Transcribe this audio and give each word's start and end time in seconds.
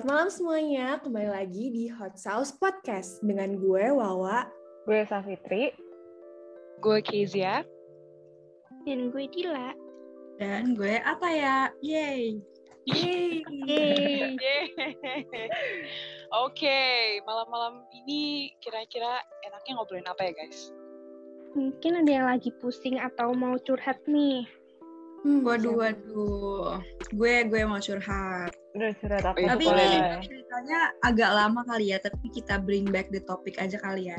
Selamat 0.00 0.16
malam 0.16 0.32
semuanya, 0.32 0.86
kembali 1.04 1.28
lagi 1.28 1.64
di 1.76 1.84
Hot 1.92 2.16
Sauce 2.16 2.56
Podcast 2.56 3.20
dengan 3.20 3.60
gue 3.60 3.84
Wawa, 3.92 4.48
gue 4.88 5.04
Safitri, 5.04 5.76
gue 6.80 6.98
Kezia, 7.04 7.60
dan 8.88 9.12
gue 9.12 9.28
Dila, 9.28 9.76
dan 10.40 10.72
gue 10.72 11.04
apa 11.04 11.28
ya? 11.28 11.68
Yeay! 11.84 12.40
Yeay! 12.88 13.44
Yeay! 13.44 14.40
Oke, 16.48 16.64
okay, 16.64 17.20
malam-malam 17.28 17.84
ini 17.92 18.56
kira-kira 18.64 19.20
enaknya 19.44 19.76
ngobrolin 19.76 20.08
apa 20.08 20.24
ya 20.24 20.32
guys? 20.32 20.72
Mungkin 21.52 22.00
ada 22.00 22.08
yang 22.08 22.24
lagi 22.24 22.48
pusing 22.56 22.96
atau 22.96 23.36
mau 23.36 23.60
curhat 23.60 24.00
nih. 24.08 24.48
Hmm, 25.20 25.44
waduh, 25.44 25.76
waduh. 25.76 26.80
Gue 27.12 27.44
gue 27.44 27.60
mau 27.68 27.76
curhat. 27.76 28.52
Udah 28.72 28.90
curhat 28.96 29.24
apa? 29.24 29.36
Tapi 29.36 29.64
ini 29.68 29.86
ceritanya 30.24 30.94
agak 31.04 31.30
lama 31.36 31.60
kali 31.68 31.92
ya, 31.92 31.98
tapi 32.00 32.32
kita 32.32 32.56
bring 32.56 32.88
back 32.88 33.12
the 33.12 33.20
topic 33.28 33.60
aja 33.60 33.76
kali 33.76 34.08
ya. 34.08 34.18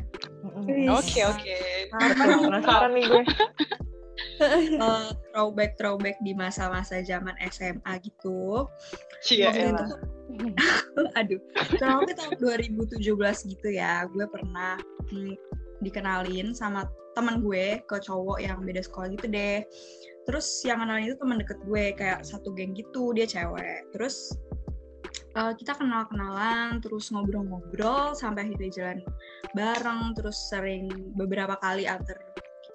Oke, 0.93 1.25
oke. 1.25 1.57
Penasaran 1.89 2.93
nih 2.93 3.03
gue. 3.09 3.23
uh, 4.77 5.09
throwback 5.33 5.73
throwback 5.81 6.17
di 6.21 6.37
masa-masa 6.37 7.01
zaman 7.01 7.33
SMA 7.49 7.93
gitu. 8.05 8.69
Cia 9.25 9.49
Waktu 9.49 9.73
itu 9.73 9.85
aduh, 11.19 11.39
kurang 11.75 12.07
lebih 12.07 12.15
tahun 12.15 12.35
2017 12.39 13.51
gitu 13.51 13.67
ya. 13.73 14.05
Gue 14.13 14.25
pernah 14.29 14.77
hmm, 15.09 15.35
dikenalin 15.81 16.53
sama 16.53 16.87
teman 17.11 17.43
gue 17.43 17.83
ke 17.85 17.97
cowok 17.99 18.39
yang 18.39 18.63
beda 18.63 18.81
sekolah 18.83 19.11
gitu 19.13 19.27
deh. 19.27 19.63
Terus 20.29 20.47
yang 20.63 20.79
kenalin 20.85 21.11
itu 21.11 21.17
teman 21.19 21.41
deket 21.41 21.59
gue 21.65 21.83
kayak 21.97 22.23
satu 22.23 22.53
geng 22.55 22.71
gitu 22.77 23.11
dia 23.11 23.27
cewek. 23.27 23.89
Terus 23.91 24.37
uh, 25.35 25.51
kita 25.57 25.75
kenal 25.75 26.07
kenalan 26.07 26.79
terus 26.79 27.11
ngobrol-ngobrol 27.11 28.15
sampai 28.15 28.47
akhirnya 28.47 28.71
jalan 28.71 28.99
bareng 29.57 30.15
terus 30.15 30.37
sering 30.47 30.87
beberapa 31.19 31.57
kali 31.59 31.89
antar 31.89 32.15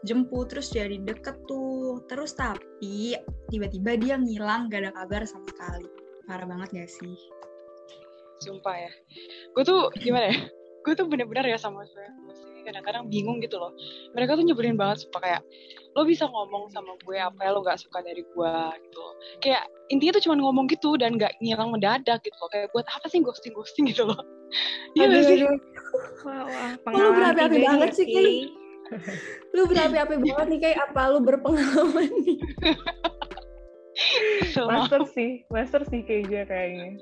jemput 0.04 0.52
terus 0.52 0.68
jadi 0.74 1.00
deket 1.00 1.38
tuh. 1.48 2.04
Terus 2.10 2.36
tapi 2.36 3.16
tiba-tiba 3.48 3.96
dia 3.96 4.14
ngilang 4.20 4.68
gak 4.68 4.84
ada 4.84 4.92
kabar 4.92 5.22
sama 5.24 5.48
sekali. 5.48 5.88
Parah 6.26 6.46
banget 6.46 6.68
gak 6.74 6.90
sih? 6.90 7.16
Sumpah 8.42 8.76
ya. 8.76 8.92
Gue 9.56 9.64
tuh 9.64 9.88
gimana 9.96 10.28
ya? 10.28 10.38
Gue 10.84 10.92
tuh 10.92 11.08
bener-bener 11.08 11.56
ya 11.56 11.58
sama 11.58 11.82
saya 11.88 12.25
kadang-kadang 12.66 13.06
bingung 13.06 13.38
gitu 13.38 13.56
loh. 13.56 13.70
Mereka 14.18 14.34
tuh 14.34 14.44
nyebelin 14.44 14.74
banget 14.74 15.06
supaya 15.06 15.22
kayak 15.38 15.42
lo 15.94 16.02
bisa 16.04 16.26
ngomong 16.26 16.68
sama 16.74 16.98
gue 17.06 17.16
apa 17.16 17.40
ya 17.40 17.50
lo 17.54 17.62
gak 17.64 17.80
suka 17.80 18.04
dari 18.04 18.20
gue 18.20 18.54
gitu 18.84 18.98
loh. 19.00 19.14
kayak 19.40 19.64
intinya 19.88 20.18
tuh 20.18 20.22
cuma 20.28 20.34
ngomong 20.42 20.66
gitu 20.68 20.98
dan 21.00 21.14
gak 21.16 21.32
ngilang 21.38 21.70
mendadak 21.70 22.18
gitu 22.26 22.36
loh. 22.42 22.50
Kayak 22.50 22.74
buat 22.74 22.86
apa 22.90 23.06
sih 23.06 23.22
ghosting 23.22 23.54
ghosting 23.54 23.86
gitu 23.94 24.10
loh. 24.10 24.20
Iya 24.98 25.04
gak 25.08 25.22
sih? 25.30 25.38
wah, 26.26 26.44
wah, 26.44 26.92
lu 26.92 27.10
berapi-api 27.14 27.56
banget 27.62 27.90
sih 27.94 28.06
kayak 28.10 28.50
lu 29.56 29.62
berapi-api 29.66 30.14
banget 30.22 30.46
nih 30.50 30.60
kayak 30.62 30.78
apa 30.90 31.00
lu 31.14 31.18
berpengalaman 31.22 32.10
nih? 32.26 32.38
Master 34.56 35.08
sih 35.08 35.40
master 35.48 35.88
sih 35.88 36.04
kayaknya 36.04 36.44
kayaknya. 36.44 37.00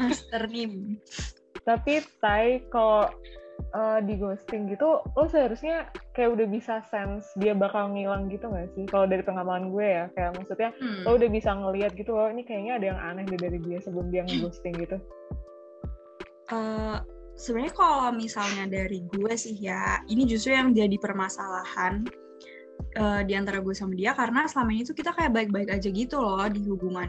Master 0.00 0.48
nim 0.48 0.96
tapi 1.68 2.00
Tai 2.24 2.64
kalau 2.72 3.12
uh, 3.74 3.98
di 4.04 4.14
ghosting 4.16 4.68
gitu 4.70 5.02
lo 5.04 5.24
seharusnya 5.28 5.88
kayak 6.16 6.38
udah 6.38 6.46
bisa 6.48 6.80
sense 6.88 7.28
dia 7.36 7.52
bakal 7.52 7.92
ngilang 7.92 8.28
gitu 8.32 8.48
gak 8.48 8.70
sih 8.72 8.84
kalau 8.88 9.04
dari 9.04 9.24
pengalaman 9.24 9.72
gue 9.72 9.86
ya 9.86 10.04
kayak 10.16 10.36
maksudnya 10.36 10.70
hmm. 10.78 11.04
lo 11.04 11.16
udah 11.16 11.30
bisa 11.30 11.50
ngelihat 11.52 11.92
gitu 11.96 12.12
loh 12.14 12.28
ini 12.28 12.42
kayaknya 12.44 12.72
ada 12.80 12.86
yang 12.94 13.00
aneh 13.00 13.24
deh 13.28 13.40
dari 13.40 13.58
dia 13.64 13.78
sebelum 13.82 14.08
dia 14.08 14.22
ghosting 14.24 14.74
gitu 14.78 14.96
uh, 16.52 17.00
sebenarnya 17.38 17.74
kalau 17.76 18.10
misalnya 18.12 18.64
dari 18.66 19.04
gue 19.06 19.32
sih 19.38 19.54
ya 19.54 20.02
ini 20.10 20.26
justru 20.26 20.56
yang 20.56 20.74
jadi 20.74 20.96
permasalahan 20.98 22.02
uh, 22.98 23.22
di 23.22 23.32
antara 23.38 23.62
gue 23.62 23.74
sama 23.74 23.94
dia 23.94 24.14
karena 24.16 24.46
selama 24.50 24.70
ini 24.74 24.82
tuh 24.86 24.96
kita 24.96 25.14
kayak 25.14 25.32
baik-baik 25.34 25.70
aja 25.70 25.88
gitu 25.90 26.18
loh 26.18 26.46
di 26.50 26.62
hubungan 26.66 27.08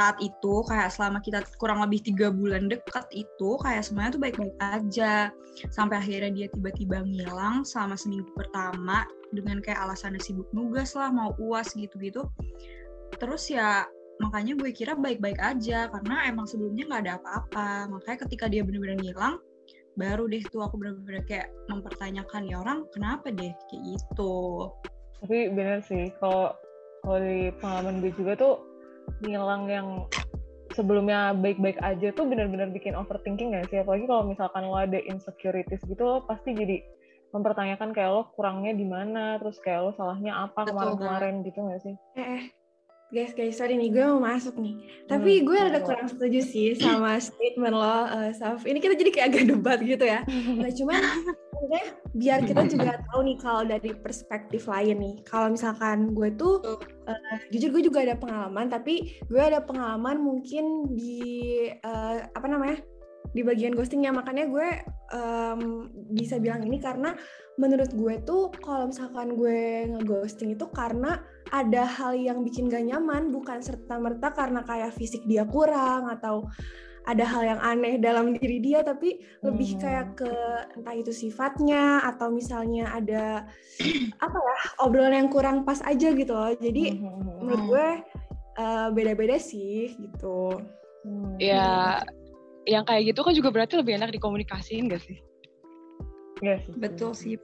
saat 0.00 0.16
itu 0.24 0.64
kayak 0.64 0.88
selama 0.88 1.20
kita 1.20 1.44
kurang 1.60 1.84
lebih 1.84 2.00
tiga 2.00 2.32
bulan 2.32 2.72
deket 2.72 3.04
itu 3.12 3.60
kayak 3.60 3.84
semuanya 3.84 4.16
tuh 4.16 4.22
baik-baik 4.24 4.56
aja. 4.64 5.28
Sampai 5.68 6.00
akhirnya 6.00 6.32
dia 6.32 6.46
tiba-tiba 6.48 7.04
ngilang 7.04 7.68
selama 7.68 8.00
seminggu 8.00 8.32
pertama 8.32 9.04
dengan 9.36 9.60
kayak 9.60 9.76
alasan 9.84 10.16
sibuk 10.16 10.48
nugas 10.56 10.96
lah 10.96 11.12
mau 11.12 11.36
uas 11.36 11.76
gitu-gitu. 11.76 12.24
Terus 13.20 13.52
ya 13.52 13.84
makanya 14.24 14.56
gue 14.56 14.72
kira 14.72 14.96
baik-baik 14.96 15.36
aja 15.36 15.92
karena 15.92 16.24
emang 16.32 16.48
sebelumnya 16.48 16.88
nggak 16.88 17.02
ada 17.04 17.12
apa-apa. 17.20 17.68
Makanya 17.92 18.18
ketika 18.24 18.48
dia 18.48 18.64
bener-bener 18.64 18.96
ngilang 19.04 19.36
baru 20.00 20.24
deh 20.32 20.40
tuh 20.48 20.64
aku 20.64 20.80
bener-bener 20.80 21.20
kayak 21.28 21.52
mempertanyakan 21.68 22.48
ya 22.48 22.56
orang 22.64 22.88
kenapa 22.96 23.28
deh? 23.28 23.52
Kayak 23.68 23.82
gitu. 23.84 24.64
Tapi 25.20 25.52
bener 25.52 25.84
sih 25.84 26.08
kalau 26.16 26.56
kalau 27.04 27.20
di 27.20 27.52
pengalaman 27.60 28.00
gue 28.00 28.16
juga 28.16 28.32
tuh 28.40 28.69
ngilang 29.22 29.66
yang 29.66 29.88
sebelumnya 30.74 31.34
baik-baik 31.34 31.82
aja 31.82 32.14
tuh 32.14 32.24
benar-benar 32.30 32.70
bikin 32.70 32.94
overthinking 32.94 33.52
gak 33.54 33.68
sih? 33.68 33.82
Apalagi 33.82 34.06
kalau 34.06 34.24
misalkan 34.26 34.66
lo 34.66 34.78
ada 34.78 34.98
insecurities 34.98 35.82
gitu, 35.84 36.02
lo 36.02 36.22
pasti 36.24 36.54
jadi 36.54 36.80
mempertanyakan 37.30 37.94
kayak 37.94 38.10
lo 38.10 38.22
kurangnya 38.34 38.74
di 38.74 38.86
mana, 38.86 39.38
terus 39.38 39.58
kayak 39.62 39.80
lo 39.86 39.90
salahnya 39.94 40.50
apa 40.50 40.66
kemarin-kemarin 40.66 41.42
gitu 41.46 41.58
gak 41.66 41.80
sih? 41.82 41.94
Eh, 42.18 42.22
eh, 42.22 42.42
guys, 43.10 43.34
guys, 43.34 43.58
sorry 43.58 43.74
nih, 43.74 43.90
gue 43.90 44.04
mau 44.06 44.22
masuk 44.22 44.54
nih. 44.58 44.74
Tapi 45.10 45.42
hmm, 45.42 45.46
gue 45.46 45.58
ada 45.58 45.78
kurang 45.82 46.06
setuju 46.06 46.40
sih 46.46 46.78
sama 46.78 47.18
statement 47.18 47.74
lo, 47.74 47.82
uh, 47.86 48.30
Saf. 48.34 48.62
Ini 48.62 48.78
kita 48.78 48.94
jadi 48.94 49.10
kayak 49.10 49.28
agak 49.34 49.44
debat 49.50 49.78
gitu 49.82 50.04
ya. 50.06 50.22
Nah, 50.62 50.70
cuman 50.70 51.02
maksudnya 51.70 51.94
biar 52.18 52.40
kita 52.42 52.62
juga 52.66 52.98
tahu 53.06 53.20
nih 53.30 53.38
kalau 53.38 53.62
dari 53.62 53.90
perspektif 53.94 54.66
lain 54.66 54.96
nih. 54.98 55.14
Kalau 55.22 55.54
misalkan 55.54 56.10
gue 56.18 56.34
tuh 56.34 56.58
uh, 57.06 57.36
jujur 57.54 57.70
gue 57.70 57.82
juga 57.86 58.02
ada 58.02 58.18
pengalaman 58.18 58.66
tapi 58.66 59.22
gue 59.30 59.38
ada 59.38 59.62
pengalaman 59.62 60.18
mungkin 60.18 60.90
di 60.98 61.70
uh, 61.70 62.26
apa 62.34 62.46
namanya 62.50 62.82
di 63.30 63.46
bagian 63.46 63.78
ghostingnya 63.78 64.10
makanya 64.10 64.50
gue 64.50 64.68
um, 65.14 65.86
bisa 66.10 66.42
bilang 66.42 66.66
ini 66.66 66.82
karena 66.82 67.14
menurut 67.62 67.94
gue 67.94 68.18
tuh 68.26 68.50
kalau 68.58 68.90
misalkan 68.90 69.38
gue 69.38 69.86
ngeghosting 69.86 70.58
itu 70.58 70.66
karena 70.74 71.22
ada 71.54 71.86
hal 71.86 72.18
yang 72.18 72.42
bikin 72.42 72.66
gak 72.66 72.82
nyaman 72.82 73.30
bukan 73.30 73.62
serta 73.62 74.02
merta 74.02 74.34
karena 74.34 74.66
kayak 74.66 74.90
fisik 74.98 75.22
dia 75.30 75.46
kurang 75.46 76.10
atau 76.10 76.50
ada 77.08 77.24
hal 77.24 77.42
yang 77.44 77.60
aneh 77.60 77.96
dalam 77.96 78.36
diri 78.36 78.60
dia 78.60 78.84
tapi 78.84 79.20
lebih 79.40 79.76
hmm. 79.76 79.80
kayak 79.80 80.06
ke 80.20 80.32
entah 80.76 80.94
itu 80.96 81.12
sifatnya 81.12 82.04
atau 82.04 82.28
misalnya 82.28 82.92
ada 82.92 83.48
apa 84.24 84.36
ya 84.36 84.56
obrolan 84.84 85.16
yang 85.16 85.30
kurang 85.32 85.64
pas 85.64 85.80
aja 85.84 86.12
gitu 86.12 86.32
loh 86.32 86.52
jadi 86.56 86.96
hmm. 86.96 87.04
hmm 87.08 87.28
menurut 87.40 87.60
hmm. 87.60 87.70
gue 87.72 87.88
uh, 88.60 88.88
beda-beda 88.92 89.36
sih 89.40 89.96
gitu 89.96 90.60
hmm. 91.08 91.40
ya 91.40 91.98
yang 92.68 92.84
kayak 92.84 93.10
gitu 93.10 93.20
kan 93.24 93.32
juga 93.32 93.50
berarti 93.50 93.80
lebih 93.80 93.96
enak 93.96 94.12
dikomunikasiin 94.12 94.92
gak 94.92 95.02
sih 95.02 95.18
Iya 96.40 96.56
sih 96.64 96.72
betul 96.76 97.12
sih 97.12 97.36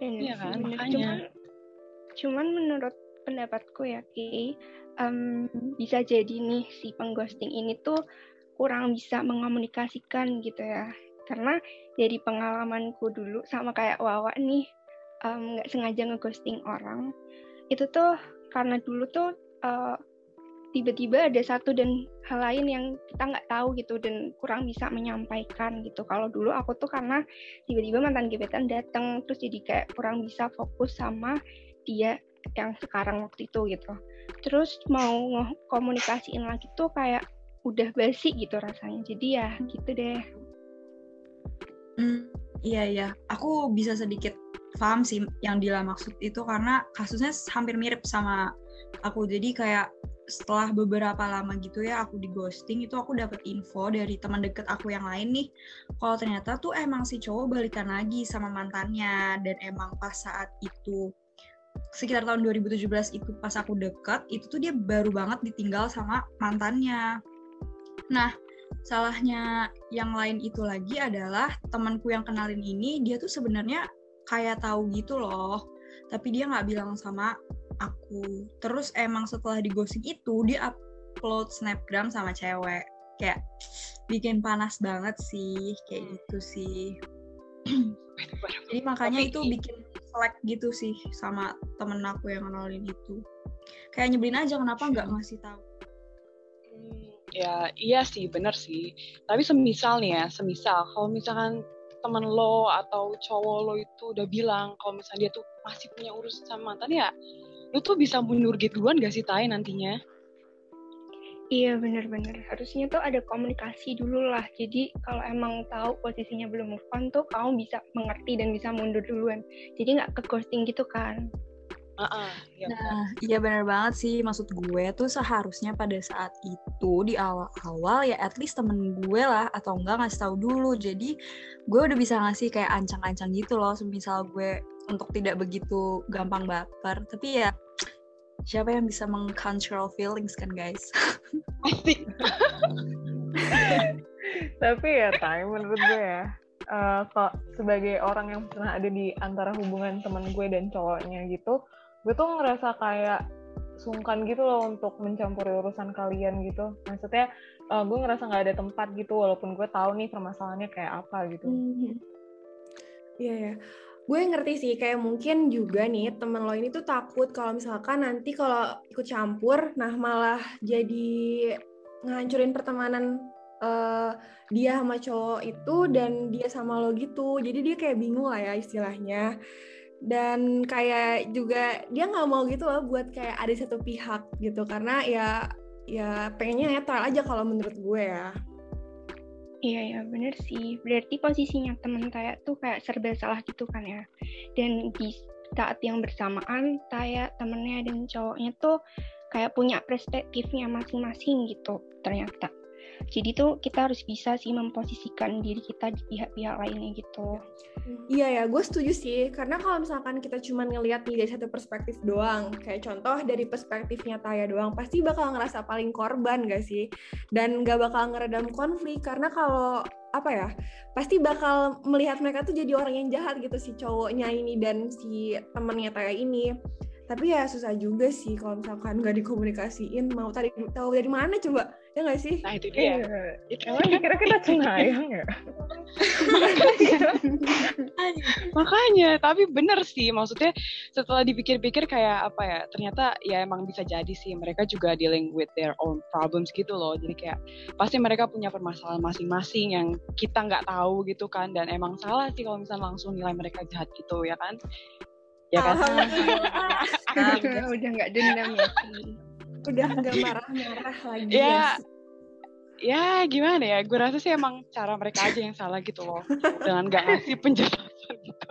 Iya 0.00 0.34
kan 0.40 0.64
makanya 0.64 0.88
cuman, 0.96 1.18
cuman 2.16 2.46
menurut 2.56 2.94
pendapatku 3.24 3.82
ya 3.86 4.02
Ki. 4.14 4.56
Um, 5.00 5.48
bisa 5.80 6.04
jadi 6.04 6.28
nih 6.28 6.68
si 6.68 6.92
pengghosting 6.92 7.48
ini 7.48 7.78
tuh 7.80 8.04
kurang 8.60 8.92
bisa 8.92 9.24
mengomunikasikan 9.24 10.44
gitu 10.44 10.60
ya. 10.60 10.92
Karena 11.24 11.56
dari 11.96 12.18
pengalamanku 12.20 13.08
dulu 13.14 13.40
sama 13.48 13.72
kayak 13.72 14.02
Wawa 14.02 14.34
nih 14.36 14.66
nggak 15.20 15.68
um, 15.68 15.72
sengaja 15.72 16.02
ngeghosting 16.08 16.64
orang 16.64 17.12
itu 17.68 17.84
tuh 17.92 18.16
karena 18.50 18.80
dulu 18.80 19.04
tuh 19.12 19.36
uh, 19.62 19.94
tiba-tiba 20.70 21.26
ada 21.26 21.42
satu 21.42 21.74
dan 21.74 22.06
hal 22.30 22.38
lain 22.38 22.66
yang 22.66 22.84
kita 23.10 23.22
nggak 23.26 23.46
tahu 23.50 23.74
gitu 23.74 23.98
dan 23.98 24.30
kurang 24.38 24.66
bisa 24.66 24.86
menyampaikan 24.86 25.82
gitu. 25.82 26.06
Kalau 26.06 26.30
dulu 26.30 26.54
aku 26.54 26.78
tuh 26.78 26.86
karena 26.86 27.22
tiba-tiba 27.66 27.98
mantan 27.98 28.30
gebetan 28.30 28.70
datang 28.70 29.22
terus 29.26 29.42
jadi 29.42 29.58
kayak 29.66 29.86
kurang 29.98 30.22
bisa 30.22 30.46
fokus 30.54 30.94
sama 30.94 31.38
dia 31.82 32.18
yang 32.56 32.74
sekarang 32.80 33.22
waktu 33.24 33.46
itu 33.46 33.60
gitu. 33.70 33.92
Terus 34.44 34.80
mau 34.88 35.44
komunikasiin 35.68 36.44
lagi 36.44 36.66
tuh 36.74 36.88
kayak 36.92 37.24
udah 37.64 37.92
basi 37.92 38.32
gitu 38.34 38.56
rasanya. 38.56 39.00
Jadi 39.04 39.26
ya 39.36 39.48
gitu 39.68 39.90
deh. 39.92 40.20
Hmm, 42.00 42.20
iya 42.64 42.82
iya. 42.88 43.08
Aku 43.28 43.72
bisa 43.76 43.92
sedikit 43.92 44.32
paham 44.78 45.02
sih 45.02 45.26
yang 45.44 45.58
Dila 45.58 45.82
maksud 45.82 46.14
itu 46.22 46.40
karena 46.46 46.86
kasusnya 46.96 47.34
hampir 47.52 47.76
mirip 47.76 48.06
sama 48.08 48.54
aku. 49.04 49.28
Jadi 49.28 49.52
kayak 49.52 49.92
setelah 50.30 50.70
beberapa 50.70 51.26
lama 51.26 51.58
gitu 51.58 51.82
ya 51.82 52.06
aku 52.06 52.22
di 52.22 52.30
ghosting 52.30 52.86
itu 52.86 52.94
aku 52.94 53.18
dapat 53.18 53.42
info 53.42 53.90
dari 53.90 54.14
teman 54.14 54.40
deket 54.46 54.64
aku 54.70 54.94
yang 54.94 55.02
lain 55.02 55.34
nih. 55.34 55.48
Kalau 55.98 56.16
ternyata 56.16 56.56
tuh 56.62 56.72
emang 56.78 57.02
si 57.02 57.18
cowok 57.18 57.58
balikan 57.58 57.90
lagi 57.90 58.22
sama 58.22 58.46
mantannya 58.48 59.42
dan 59.42 59.56
emang 59.60 59.98
pas 59.98 60.14
saat 60.14 60.48
itu 60.62 61.10
sekitar 61.94 62.22
tahun 62.22 62.46
2017 62.46 62.86
itu 63.18 63.30
pas 63.42 63.54
aku 63.58 63.74
deket 63.74 64.22
itu 64.30 64.46
tuh 64.46 64.60
dia 64.62 64.70
baru 64.74 65.10
banget 65.10 65.42
ditinggal 65.42 65.90
sama 65.90 66.22
mantannya. 66.38 67.18
Nah 68.10 68.30
salahnya 68.86 69.68
yang 69.90 70.14
lain 70.14 70.38
itu 70.38 70.62
lagi 70.62 71.02
adalah 71.02 71.50
temanku 71.74 72.14
yang 72.14 72.22
kenalin 72.22 72.62
ini 72.62 73.02
dia 73.02 73.18
tuh 73.18 73.28
sebenarnya 73.28 73.84
kayak 74.30 74.62
tahu 74.62 74.86
gitu 74.94 75.18
loh 75.18 75.66
tapi 76.10 76.34
dia 76.34 76.46
nggak 76.50 76.66
bilang 76.70 76.94
sama 76.98 77.34
aku. 77.78 78.46
Terus 78.62 78.90
emang 78.98 79.26
setelah 79.26 79.62
di 79.62 79.70
ghosting 79.70 80.02
itu 80.02 80.42
dia 80.46 80.74
upload 80.74 81.50
snapgram 81.54 82.10
sama 82.10 82.34
cewek. 82.34 82.84
Kayak 83.22 83.42
bikin 84.10 84.42
panas 84.42 84.78
banget 84.82 85.14
sih 85.30 85.74
kayak 85.86 86.18
gitu 86.18 86.38
sih. 86.42 86.84
Jadi 88.68 88.80
makanya 88.82 89.20
itu 89.22 89.38
bikin 89.38 89.86
selek 90.10 90.34
gitu 90.42 90.74
sih 90.74 90.94
sama 91.14 91.54
temen 91.78 92.02
aku 92.02 92.34
yang 92.34 92.50
kenalin 92.50 92.84
itu 92.84 93.22
kayak 93.94 94.14
nyebelin 94.14 94.42
aja 94.42 94.58
kenapa 94.58 94.90
nggak 94.90 95.06
ngasih 95.10 95.38
tahu? 95.42 95.60
Hmm, 96.70 97.10
ya 97.34 97.70
iya 97.78 98.00
sih 98.02 98.26
bener 98.26 98.54
sih. 98.54 98.94
Tapi 99.26 99.42
semisal 99.46 100.02
nih 100.02 100.18
ya 100.18 100.24
semisal 100.30 100.86
kalau 100.94 101.08
misalkan 101.10 101.62
temen 102.00 102.24
lo 102.24 102.68
atau 102.72 103.14
cowok 103.20 103.58
lo 103.66 103.74
itu 103.76 104.04
udah 104.16 104.26
bilang 104.26 104.74
kalau 104.80 104.98
misalnya 104.98 105.28
dia 105.28 105.36
tuh 105.36 105.44
masih 105.68 105.86
punya 105.94 106.10
urusan 106.16 106.44
sama 106.48 106.72
mantan 106.72 106.90
ya 106.90 107.08
lo 107.70 107.78
tuh 107.84 107.94
bisa 107.94 108.18
mundur 108.24 108.56
gitu 108.56 108.80
duluan 108.80 108.98
gak 108.98 109.12
sih 109.12 109.22
Tay 109.22 109.46
nantinya 109.46 110.00
Iya 111.50 111.82
bener-bener 111.82 112.46
harusnya 112.46 112.86
tuh 112.86 113.02
ada 113.02 113.18
komunikasi 113.26 113.98
dulu 113.98 114.22
lah. 114.30 114.46
Jadi 114.54 114.94
kalau 115.02 115.18
emang 115.26 115.66
tahu 115.66 115.98
posisinya 115.98 116.46
belum 116.46 116.78
move 116.78 116.86
on 116.94 117.10
tuh 117.10 117.26
kamu 117.34 117.66
bisa 117.66 117.82
mengerti 117.98 118.38
dan 118.38 118.54
bisa 118.54 118.70
mundur 118.70 119.02
duluan. 119.02 119.42
Jadi 119.74 119.98
nggak 119.98 120.14
ke 120.14 120.22
ghosting 120.30 120.62
gitu 120.62 120.86
kan. 120.86 121.26
Uh 122.00 122.06
-uh, 122.06 122.32
iya 122.56 122.66
nah, 122.70 123.04
iya 123.18 123.36
benar 123.42 123.66
banget 123.66 123.98
sih. 123.98 124.14
Maksud 124.22 124.46
gue 124.54 124.94
tuh 124.94 125.10
seharusnya 125.10 125.74
pada 125.74 125.98
saat 125.98 126.30
itu 126.46 126.94
di 127.02 127.18
awal-awal 127.18 128.06
ya 128.06 128.14
at 128.22 128.38
least 128.38 128.54
temen 128.54 128.94
gue 129.02 129.20
lah 129.20 129.50
atau 129.50 129.74
enggak 129.74 130.06
ngasih 130.06 130.22
tahu 130.22 130.34
dulu. 130.38 130.78
Jadi 130.78 131.18
gue 131.66 131.80
udah 131.82 131.98
bisa 131.98 132.22
ngasih 132.22 132.54
kayak 132.54 132.70
ancang-ancang 132.70 133.34
gitu 133.34 133.58
loh. 133.58 133.74
Misal 133.82 134.22
gue 134.30 134.62
untuk 134.86 135.10
tidak 135.10 135.42
begitu 135.42 136.06
gampang 136.14 136.46
baper. 136.46 137.02
Tapi 137.10 137.42
ya 137.42 137.50
siapa 138.44 138.72
yang 138.72 138.86
bisa 138.88 139.04
mengcontrol 139.06 139.92
feelings 139.96 140.34
kan 140.36 140.50
guys 140.52 140.92
tapi 144.62 144.88
ya 144.88 145.10
time 145.20 145.48
menurut 145.48 145.80
gue 145.80 146.00
ya 146.00 146.22
uh, 146.70 147.02
kok 147.10 147.36
sebagai 147.56 148.00
orang 148.00 148.32
yang 148.32 148.42
pernah 148.48 148.76
ada 148.76 148.88
di 148.88 149.12
antara 149.20 149.52
hubungan 149.56 150.00
teman 150.00 150.32
gue 150.32 150.46
dan 150.48 150.72
cowoknya 150.72 151.26
gitu 151.28 151.60
gue 152.04 152.14
tuh 152.16 152.28
ngerasa 152.40 152.76
kayak 152.80 153.28
sungkan 153.80 154.28
gitu 154.28 154.44
loh 154.44 154.68
untuk 154.68 155.00
mencampuri 155.00 155.56
urusan 155.56 155.96
kalian 155.96 156.44
gitu 156.44 156.76
maksudnya 156.84 157.32
uh, 157.72 157.80
gue 157.84 157.96
ngerasa 157.96 158.28
nggak 158.28 158.44
ada 158.48 158.54
tempat 158.56 158.88
gitu 158.96 159.16
walaupun 159.16 159.56
gue 159.56 159.68
tahu 159.72 159.96
nih 159.96 160.08
permasalahannya 160.12 160.68
kayak 160.68 160.92
apa 161.04 161.18
gitu 161.32 161.48
hmm. 161.48 161.96
iya 163.16 163.32
mm 163.32 163.40
-hmm. 163.40 163.44
ya 163.44 163.52
gue 164.08 164.20
ngerti 164.20 164.52
sih 164.58 164.72
kayak 164.74 164.98
mungkin 164.98 165.52
juga 165.52 165.86
nih 165.86 166.16
temen 166.18 166.42
lo 166.42 166.54
ini 166.56 166.72
tuh 166.72 166.82
takut 166.82 167.30
kalau 167.30 167.56
misalkan 167.56 168.02
nanti 168.02 168.34
kalau 168.34 168.78
ikut 168.90 169.06
campur 169.06 169.70
nah 169.78 169.92
malah 169.94 170.42
jadi 170.64 171.54
ngancurin 172.04 172.50
pertemanan 172.56 173.20
uh, 173.60 174.16
dia 174.50 174.82
sama 174.82 174.98
cowok 174.98 175.40
itu 175.46 175.76
dan 175.94 176.34
dia 176.34 176.48
sama 176.50 176.82
lo 176.82 176.90
gitu. 176.96 177.38
Jadi 177.38 177.58
dia 177.62 177.76
kayak 177.78 178.00
bingung 178.00 178.28
lah 178.28 178.40
ya 178.40 178.52
istilahnya. 178.58 179.38
Dan 180.00 180.64
kayak 180.64 181.30
juga 181.36 181.84
dia 181.92 182.08
nggak 182.08 182.28
mau 182.28 182.48
gitu 182.48 182.64
loh 182.64 182.82
buat 182.88 183.12
kayak 183.12 183.36
ada 183.36 183.54
satu 183.54 183.78
pihak 183.78 184.26
gitu. 184.42 184.66
Karena 184.66 185.04
ya 185.06 185.28
ya 185.86 186.34
pengennya 186.34 186.80
netral 186.80 187.06
aja 187.06 187.20
kalau 187.22 187.46
menurut 187.46 187.76
gue 187.78 188.02
ya 188.10 188.34
Iya 189.60 189.80
ya 189.96 190.00
bener 190.08 190.32
sih. 190.40 190.80
Berarti 190.80 191.20
posisinya 191.20 191.76
temen 191.84 192.08
Taya 192.08 192.36
tuh 192.48 192.56
kayak 192.56 192.80
serba 192.80 193.12
salah 193.12 193.40
gitu 193.44 193.68
kan 193.68 193.84
ya. 193.84 194.02
Dan 194.56 194.88
di 194.96 195.12
saat 195.52 195.76
yang 195.84 196.00
bersamaan 196.00 196.80
Taya 196.88 197.28
temennya 197.36 197.84
dan 197.92 198.08
cowoknya 198.08 198.56
tuh 198.60 198.80
kayak 199.30 199.52
punya 199.54 199.78
perspektifnya 199.84 200.66
masing-masing 200.66 201.48
gitu 201.52 201.80
ternyata. 202.00 202.48
Jadi 203.10 203.34
tuh 203.34 203.58
kita 203.58 203.90
harus 203.90 204.04
bisa 204.06 204.38
sih 204.38 204.54
memposisikan 204.54 205.42
diri 205.42 205.58
kita 205.58 205.90
di 205.90 206.02
pihak-pihak 206.10 206.54
lainnya 206.60 206.90
gitu. 206.94 207.40
Iya 208.12 208.26
ya, 208.28 208.42
gue 208.46 208.62
setuju 208.62 208.92
sih. 208.92 209.20
Karena 209.34 209.56
kalau 209.58 209.82
misalkan 209.82 210.22
kita 210.22 210.38
cuma 210.44 210.68
ngelihat 210.68 211.02
dari 211.02 211.26
satu 211.26 211.48
perspektif 211.50 211.98
doang, 212.04 212.54
kayak 212.60 212.86
contoh 212.86 213.18
dari 213.24 213.48
perspektifnya 213.48 214.20
Taya 214.20 214.46
doang, 214.46 214.76
pasti 214.76 215.00
bakal 215.00 215.34
ngerasa 215.34 215.64
paling 215.64 215.90
korban 215.90 216.46
gak 216.46 216.62
sih? 216.62 216.86
Dan 217.32 217.66
gak 217.66 217.80
bakal 217.80 218.14
ngeredam 218.14 218.52
konflik. 218.52 219.02
Karena 219.02 219.32
kalau 219.32 219.82
apa 220.10 220.30
ya, 220.30 220.48
pasti 220.94 221.22
bakal 221.22 221.82
melihat 221.86 222.18
mereka 222.18 222.42
tuh 222.42 222.54
jadi 222.54 222.74
orang 222.78 222.94
yang 222.94 223.08
jahat 223.10 223.38
gitu 223.38 223.56
si 223.56 223.70
cowoknya 223.78 224.28
ini 224.30 224.58
dan 224.58 224.90
si 224.90 225.38
temennya 225.54 225.94
Taya 225.94 226.14
ini 226.14 226.54
tapi 227.10 227.34
ya 227.34 227.42
susah 227.42 227.74
juga 227.74 228.06
sih 228.06 228.38
kalau 228.38 228.62
misalkan 228.62 229.02
nggak 229.02 229.18
dikomunikasiin 229.18 230.14
mau 230.14 230.30
tadi 230.30 230.54
tahu 230.70 230.94
dari 230.94 231.10
mana 231.10 231.42
coba 231.42 231.74
ya 232.00 232.08
nggak 232.08 232.20
sih? 232.24 232.40
Nah 232.40 232.56
itu 232.56 232.72
dia. 232.72 232.80
Iya. 232.80 232.96
itu 233.52 233.64
emang 233.68 234.00
kira 234.00 234.16
kita 234.16 234.36
cenayang 234.40 235.12
ya? 235.12 235.20
Makanya 238.56 239.20
tapi 239.20 239.44
bener 239.52 239.84
sih. 239.84 240.08
Maksudnya 240.08 240.56
setelah 240.96 241.20
dipikir-pikir 241.28 241.84
kayak 241.84 242.32
apa 242.32 242.42
ya 242.42 242.58
ternyata 242.72 243.04
ya 243.20 243.44
emang 243.44 243.68
bisa 243.68 243.84
jadi 243.84 244.14
sih. 244.16 244.32
Mereka 244.32 244.64
juga 244.64 244.96
dealing 244.96 245.36
with 245.36 245.52
their 245.60 245.76
own 245.84 246.00
problems 246.08 246.48
gitu 246.56 246.72
loh. 246.72 246.96
Jadi 246.96 247.12
kayak 247.12 247.36
pasti 247.76 248.00
mereka 248.00 248.24
punya 248.24 248.48
permasalahan 248.48 249.04
masing-masing 249.04 249.76
yang 249.76 249.92
kita 250.16 250.40
nggak 250.40 250.64
tahu 250.64 251.04
gitu 251.04 251.28
kan. 251.28 251.52
Dan 251.52 251.68
emang 251.68 252.00
salah 252.00 252.32
sih 252.32 252.48
kalau 252.48 252.64
misalnya 252.64 252.96
langsung 252.96 253.12
nilai 253.12 253.36
mereka 253.36 253.60
jahat 253.68 253.92
gitu 253.92 254.24
ya 254.24 254.40
kan? 254.40 254.56
Ya 255.52 255.60
kan? 255.60 255.76
Udah 257.76 257.90
nggak 257.92 258.10
dendam 258.16 258.56
ya 258.56 258.68
udah 259.68 259.86
nggak 260.00 260.14
marah-marah 260.20 260.98
lagi 261.04 261.32
ya, 261.32 261.48
ya. 261.48 261.68
Ya 262.80 263.28
gimana 263.28 263.60
ya? 263.60 263.78
Gue 263.84 264.00
rasa 264.00 264.16
sih 264.16 264.32
emang 264.32 264.64
cara 264.72 264.96
mereka 264.96 265.28
aja 265.28 265.36
yang 265.36 265.52
salah 265.52 265.84
gitu 265.84 266.00
loh. 266.00 266.24
Dengan 266.64 266.88
nggak 266.88 267.02
ngasih 267.04 267.36
penjelasan 267.44 268.16
gitu. 268.24 268.48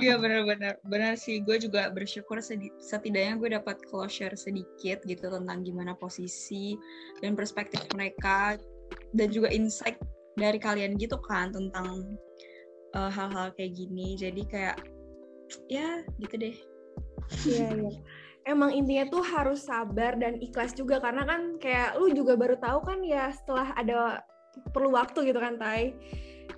Iya 0.00 0.16
benar-benar. 0.16 0.80
Benar 0.88 1.20
sih. 1.20 1.44
Gue 1.44 1.60
juga 1.60 1.92
bersyukur 1.92 2.40
setidaknya 2.80 3.36
gue 3.36 3.52
dapat 3.52 3.84
closure 3.84 4.32
sedikit 4.32 5.04
gitu 5.04 5.28
tentang 5.28 5.60
gimana 5.60 5.92
posisi 5.92 6.72
dan 7.20 7.36
perspektif 7.36 7.84
mereka 7.92 8.56
dan 9.12 9.28
juga 9.28 9.52
insight 9.52 10.00
dari 10.40 10.56
kalian 10.56 10.96
gitu 10.96 11.20
kan 11.20 11.52
tentang 11.52 12.16
eh, 12.96 13.10
hal-hal 13.12 13.52
uh, 13.52 13.54
kayak 13.60 13.76
gini. 13.76 14.16
Jadi 14.16 14.42
kayak 14.48 14.80
ya 15.68 16.00
gitu 16.16 16.48
deh. 16.48 16.56
Iya 17.44 17.68
iya 17.76 18.00
emang 18.44 18.72
intinya 18.72 19.08
tuh 19.08 19.22
harus 19.24 19.64
sabar 19.64 20.16
dan 20.16 20.40
ikhlas 20.40 20.72
juga 20.72 21.00
karena 21.00 21.24
kan 21.28 21.60
kayak 21.60 21.96
lu 22.00 22.12
juga 22.12 22.36
baru 22.36 22.56
tahu 22.56 22.78
kan 22.84 23.00
ya 23.04 23.32
setelah 23.32 23.72
ada 23.76 24.24
perlu 24.74 24.92
waktu 24.92 25.30
gitu 25.30 25.38
kan 25.38 25.56
Tai 25.60 25.94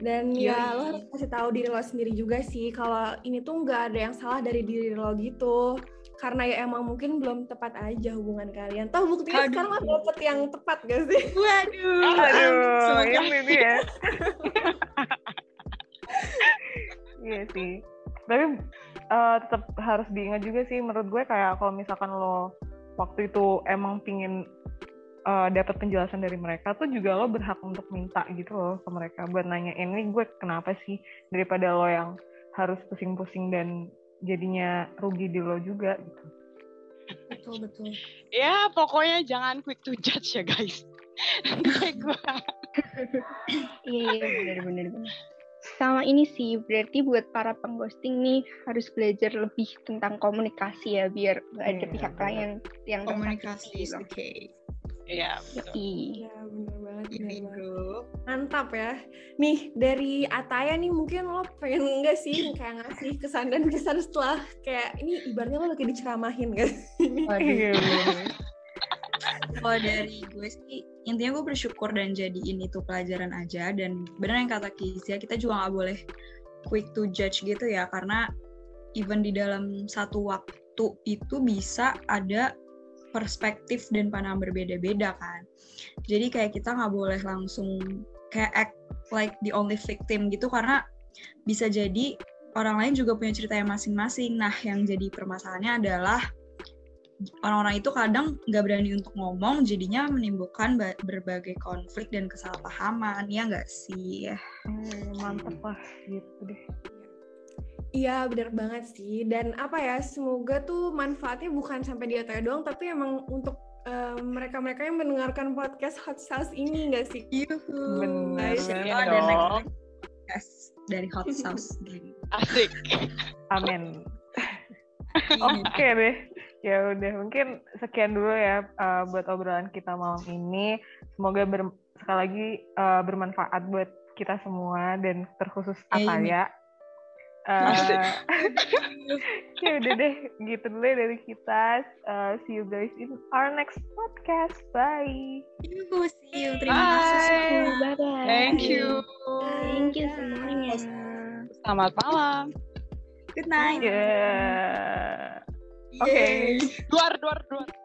dan 0.02 0.34
Yoi. 0.34 0.50
ya 0.50 0.74
lo 0.74 0.82
harus 0.90 1.04
kasih 1.14 1.30
tahu 1.30 1.48
diri 1.54 1.68
lo 1.70 1.78
sendiri 1.78 2.12
juga 2.16 2.42
sih 2.42 2.72
kalau 2.74 3.14
ini 3.22 3.44
tuh 3.44 3.62
nggak 3.62 3.92
ada 3.92 3.98
yang 4.10 4.14
salah 4.16 4.40
dari 4.42 4.64
diri 4.66 4.96
lo 4.96 5.14
gitu 5.14 5.78
karena 6.18 6.46
ya 6.46 6.56
emang 6.66 6.86
mungkin 6.86 7.18
belum 7.18 7.50
tepat 7.50 7.74
aja 7.82 8.14
hubungan 8.14 8.54
kalian. 8.54 8.86
Tahu 8.94 9.10
buktinya 9.10 9.42
Aduh. 9.42 9.50
sekarang 9.50 9.70
lo 9.74 9.80
dapet 9.82 10.16
yang 10.22 10.38
tepat 10.54 10.78
gak 10.86 11.02
sih? 11.10 11.22
Waduh. 11.34 11.98
Aduh, 12.14 13.02
ini 13.10 13.54
ya. 13.58 13.76
Iya 17.22 17.46
sih 17.54 17.78
tapi 18.26 18.44
uh, 19.12 19.36
tetap 19.44 19.68
harus 19.76 20.08
diingat 20.10 20.40
juga 20.40 20.64
sih 20.72 20.80
menurut 20.80 21.06
gue 21.12 21.22
kayak 21.28 21.60
kalau 21.60 21.72
misalkan 21.76 22.08
lo 22.08 22.56
waktu 22.96 23.28
itu 23.28 23.60
emang 23.68 24.00
pingin 24.00 24.48
uh, 25.28 25.52
dapat 25.52 25.76
penjelasan 25.76 26.24
dari 26.24 26.36
mereka 26.40 26.72
tuh 26.80 26.88
juga 26.88 27.20
lo 27.20 27.28
berhak 27.28 27.60
untuk 27.60 27.84
minta 27.92 28.24
gitu 28.32 28.56
loh 28.56 28.74
ke 28.80 28.88
mereka 28.88 29.28
buat 29.28 29.44
nanya 29.44 29.76
ini 29.76 30.08
gue 30.08 30.24
kenapa 30.40 30.72
sih 30.88 30.96
daripada 31.28 31.76
lo 31.76 31.86
yang 31.88 32.10
harus 32.56 32.80
pusing-pusing 32.92 33.52
dan 33.52 33.88
jadinya 34.24 34.88
rugi 35.00 35.28
di 35.28 35.40
lo 35.40 35.56
juga 35.60 35.96
gitu. 35.98 36.24
Betul 37.28 37.54
betul. 37.64 37.90
Ya 38.30 38.70
pokoknya 38.72 39.24
jangan 39.26 39.60
quick 39.64 39.82
to 39.82 39.96
judge 39.98 40.36
ya 40.36 40.44
guys. 40.46 40.84
Kayak 41.80 41.96
gue. 42.00 42.18
Iya 43.84 44.12
iya 44.16 44.28
benar 44.32 44.58
benar 44.64 44.86
benar 44.94 45.31
sama 45.78 46.02
ini 46.04 46.28
sih 46.28 46.60
berarti 46.60 47.04
buat 47.04 47.28
para 47.32 47.56
pengghosting 47.58 48.20
nih 48.20 48.40
harus 48.68 48.88
belajar 48.92 49.32
lebih 49.32 49.68
tentang 49.88 50.20
komunikasi 50.20 51.00
ya 51.00 51.06
biar 51.08 51.40
nggak 51.54 51.68
ada 51.68 51.86
hmm, 51.86 51.94
pihak 51.94 52.14
lain 52.20 52.50
yang 52.88 53.02
komunikasi 53.08 53.86
is 53.86 53.92
the 53.92 54.06
key. 54.08 54.52
Iya, 55.12 55.42
Iya, 55.74 56.32
benar 56.46 56.76
banget. 56.78 57.06
Ini 57.20 57.36
bro. 57.44 58.06
Mantap 58.24 58.70
ya. 58.72 58.96
Nih 59.36 59.74
dari 59.74 60.24
Ataya 60.30 60.78
nih 60.78 60.88
mungkin 60.88 61.28
lo 61.28 61.42
pengen 61.58 61.84
enggak 62.00 62.16
sih 62.22 62.54
kayak 62.54 62.86
ngasih 62.86 63.18
kesan 63.18 63.50
dan 63.50 63.66
kesan 63.68 63.98
setelah 63.98 64.40
kayak 64.62 64.96
ini 65.02 65.26
ibaratnya 65.28 65.58
lo 65.58 65.68
lagi 65.74 65.84
diceramahin 65.84 66.50
kan? 66.54 66.70
Iya, 67.42 67.76
Kalau 69.58 69.78
dari 69.78 70.24
gue 70.32 70.48
sih 70.48 70.80
intinya 71.04 71.40
gue 71.40 71.44
bersyukur 71.52 71.90
dan 71.92 72.14
jadiin 72.14 72.62
itu 72.62 72.78
pelajaran 72.86 73.34
aja 73.34 73.74
dan 73.74 74.06
benar 74.22 74.46
yang 74.46 74.50
kata 74.50 74.70
Kizia 74.78 75.18
kita 75.18 75.34
juga 75.34 75.66
nggak 75.66 75.72
boleh 75.74 75.98
quick 76.70 76.94
to 76.94 77.10
judge 77.10 77.42
gitu 77.42 77.66
ya 77.66 77.90
karena 77.90 78.30
even 78.94 79.20
di 79.20 79.34
dalam 79.34 79.84
satu 79.90 80.22
waktu 80.30 80.94
itu 81.04 81.42
bisa 81.42 81.92
ada 82.06 82.54
perspektif 83.12 83.92
dan 83.92 84.08
pandangan 84.08 84.40
berbeda-beda 84.40 85.12
kan. 85.20 85.44
Jadi 86.08 86.32
kayak 86.32 86.56
kita 86.56 86.72
nggak 86.72 86.92
boleh 86.92 87.20
langsung 87.20 87.76
kayak 88.32 88.52
act 88.56 88.76
like 89.12 89.36
the 89.44 89.52
only 89.52 89.76
victim 89.76 90.32
gitu 90.32 90.48
karena 90.48 90.80
bisa 91.44 91.68
jadi 91.68 92.16
orang 92.56 92.80
lain 92.80 92.94
juga 92.96 93.16
punya 93.16 93.36
cerita 93.36 93.54
yang 93.56 93.68
masing-masing. 93.68 94.40
Nah, 94.40 94.52
yang 94.64 94.88
jadi 94.88 95.12
permasalahannya 95.12 95.84
adalah 95.84 96.20
orang-orang 97.42 97.78
itu 97.78 97.90
kadang 97.94 98.26
nggak 98.48 98.62
berani 98.64 98.90
untuk 98.96 99.12
ngomong, 99.14 99.62
jadinya 99.66 100.08
menimbulkan 100.08 100.80
berbagai 101.02 101.56
konflik 101.62 102.10
dan 102.10 102.26
kesalahpahaman, 102.26 103.30
ya 103.30 103.46
nggak 103.46 103.68
sih? 103.68 104.32
Hmm, 104.66 105.16
mantep 105.20 105.58
lah, 105.62 105.80
gitu 106.06 106.40
deh. 106.46 106.62
Iya 107.92 108.24
benar 108.24 108.48
banget 108.56 108.88
sih 108.96 109.28
dan 109.28 109.52
apa 109.60 109.76
ya 109.76 110.00
semoga 110.00 110.64
tuh 110.64 110.96
manfaatnya 110.96 111.52
bukan 111.52 111.84
sampai 111.84 112.08
di 112.08 112.16
Ataya 112.24 112.40
doang 112.40 112.64
tapi 112.64 112.88
emang 112.88 113.20
untuk 113.28 113.52
mereka-mereka 114.22 114.80
uh, 114.80 114.86
yang 114.88 114.96
mendengarkan 114.96 115.58
podcast 115.58 115.98
Hot 116.06 116.16
Sauce 116.16 116.54
ini 116.54 116.94
nggak 116.94 117.06
sih? 117.10 117.26
Yuhu. 117.34 118.00
Benar. 118.00 118.54
Ya, 118.86 118.98
dan 119.10 119.24
next 120.30 120.72
dari 120.86 121.08
Hot 121.10 121.26
Sauce. 121.34 121.76
Asik. 122.38 122.70
Amin. 123.50 124.06
Oke 125.42 125.60
okay 125.68 125.90
deh. 125.92 126.16
Ya 126.62 126.94
udah 126.94 127.12
mungkin 127.18 127.58
sekian 127.82 128.14
dulu 128.14 128.30
ya 128.30 128.62
uh, 128.78 129.02
buat 129.10 129.26
obrolan 129.26 129.68
kita 129.74 129.98
malam 129.98 130.22
ini. 130.30 130.78
Semoga 131.18 131.42
ber, 131.42 131.74
sekali 131.98 132.18
lagi 132.22 132.48
uh, 132.78 133.02
bermanfaat 133.02 133.66
buat 133.66 133.90
kita 134.14 134.38
semua 134.46 134.94
dan 135.02 135.26
terkhusus 135.42 135.78
Ataya. 135.90 136.46
Uh, 137.42 137.74
ya 139.66 139.82
udah 139.82 139.92
deh 139.98 140.14
gitu 140.46 140.66
dulu 140.70 140.86
ya 140.86 140.94
dari 140.94 141.18
kita. 141.26 141.82
Uh, 142.06 142.38
see 142.46 142.54
you 142.54 142.66
guys 142.70 142.94
in 143.02 143.18
our 143.34 143.50
next 143.50 143.82
podcast. 143.98 144.62
Bye. 144.70 145.42
Yuhu, 145.66 146.06
see 146.06 146.46
you. 146.46 146.54
Terima 146.62 146.78
kasih 146.78 147.38
bye. 147.82 147.98
bye 147.98 148.26
thank 148.30 148.62
you. 148.62 149.02
Thank 149.66 149.98
you 149.98 150.06
semuanya. 150.14 150.78
Selamat 151.66 151.90
malam. 152.06 152.54
Good 153.34 153.50
night 153.50 153.82
yeah. 153.82 155.41
Oke 156.00 156.10
okay. 156.10 156.58
duar 156.88 157.18
duar 157.20 157.44
duar 157.50 157.81